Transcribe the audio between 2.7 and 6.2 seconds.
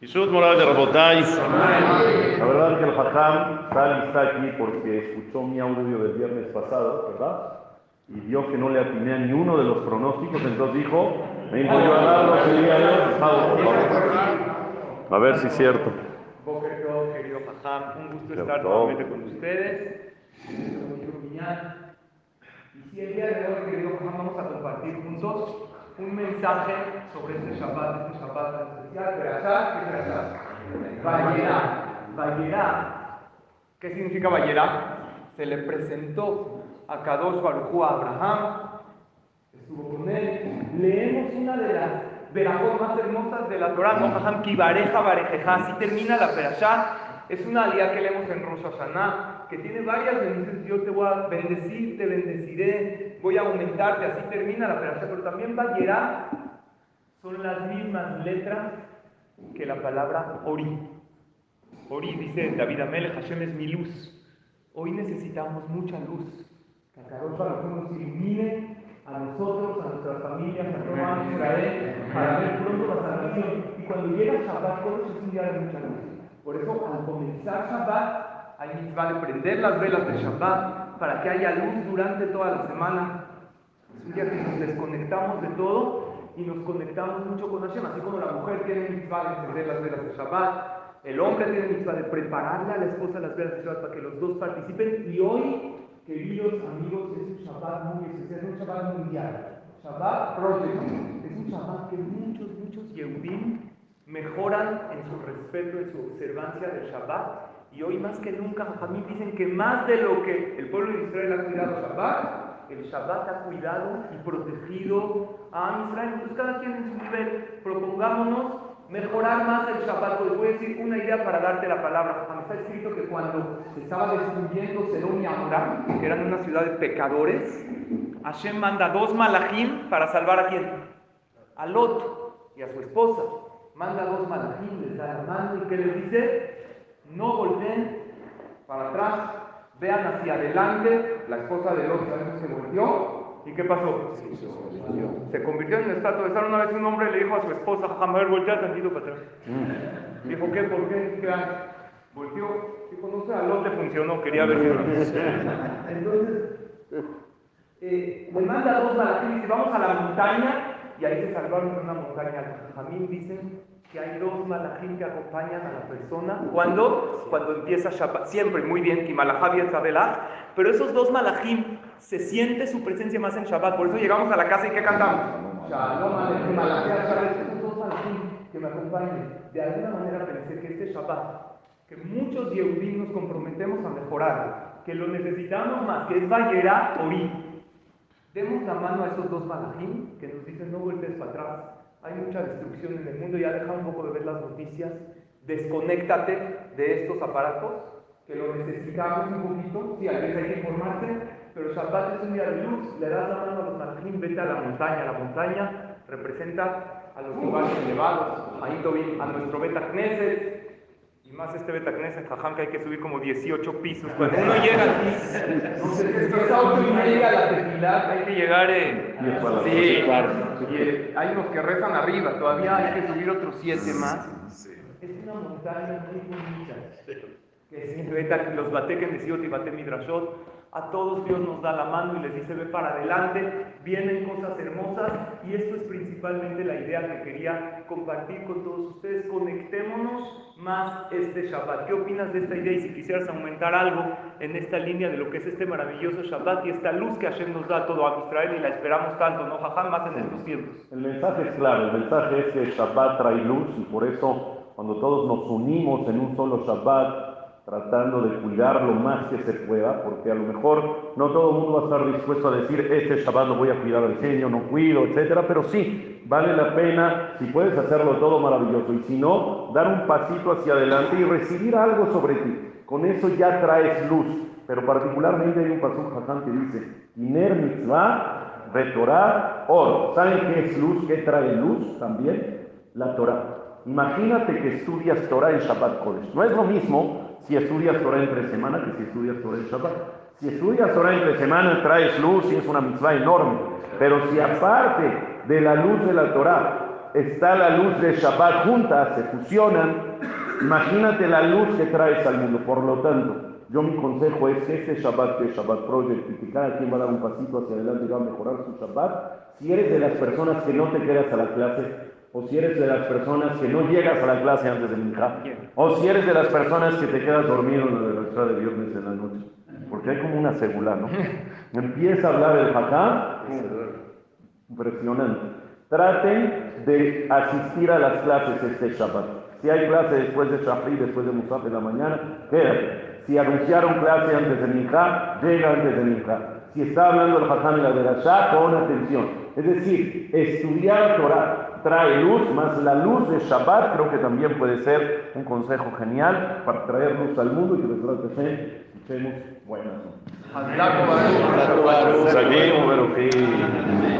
es que el Hajam Salim está aquí porque escuchó mi audio del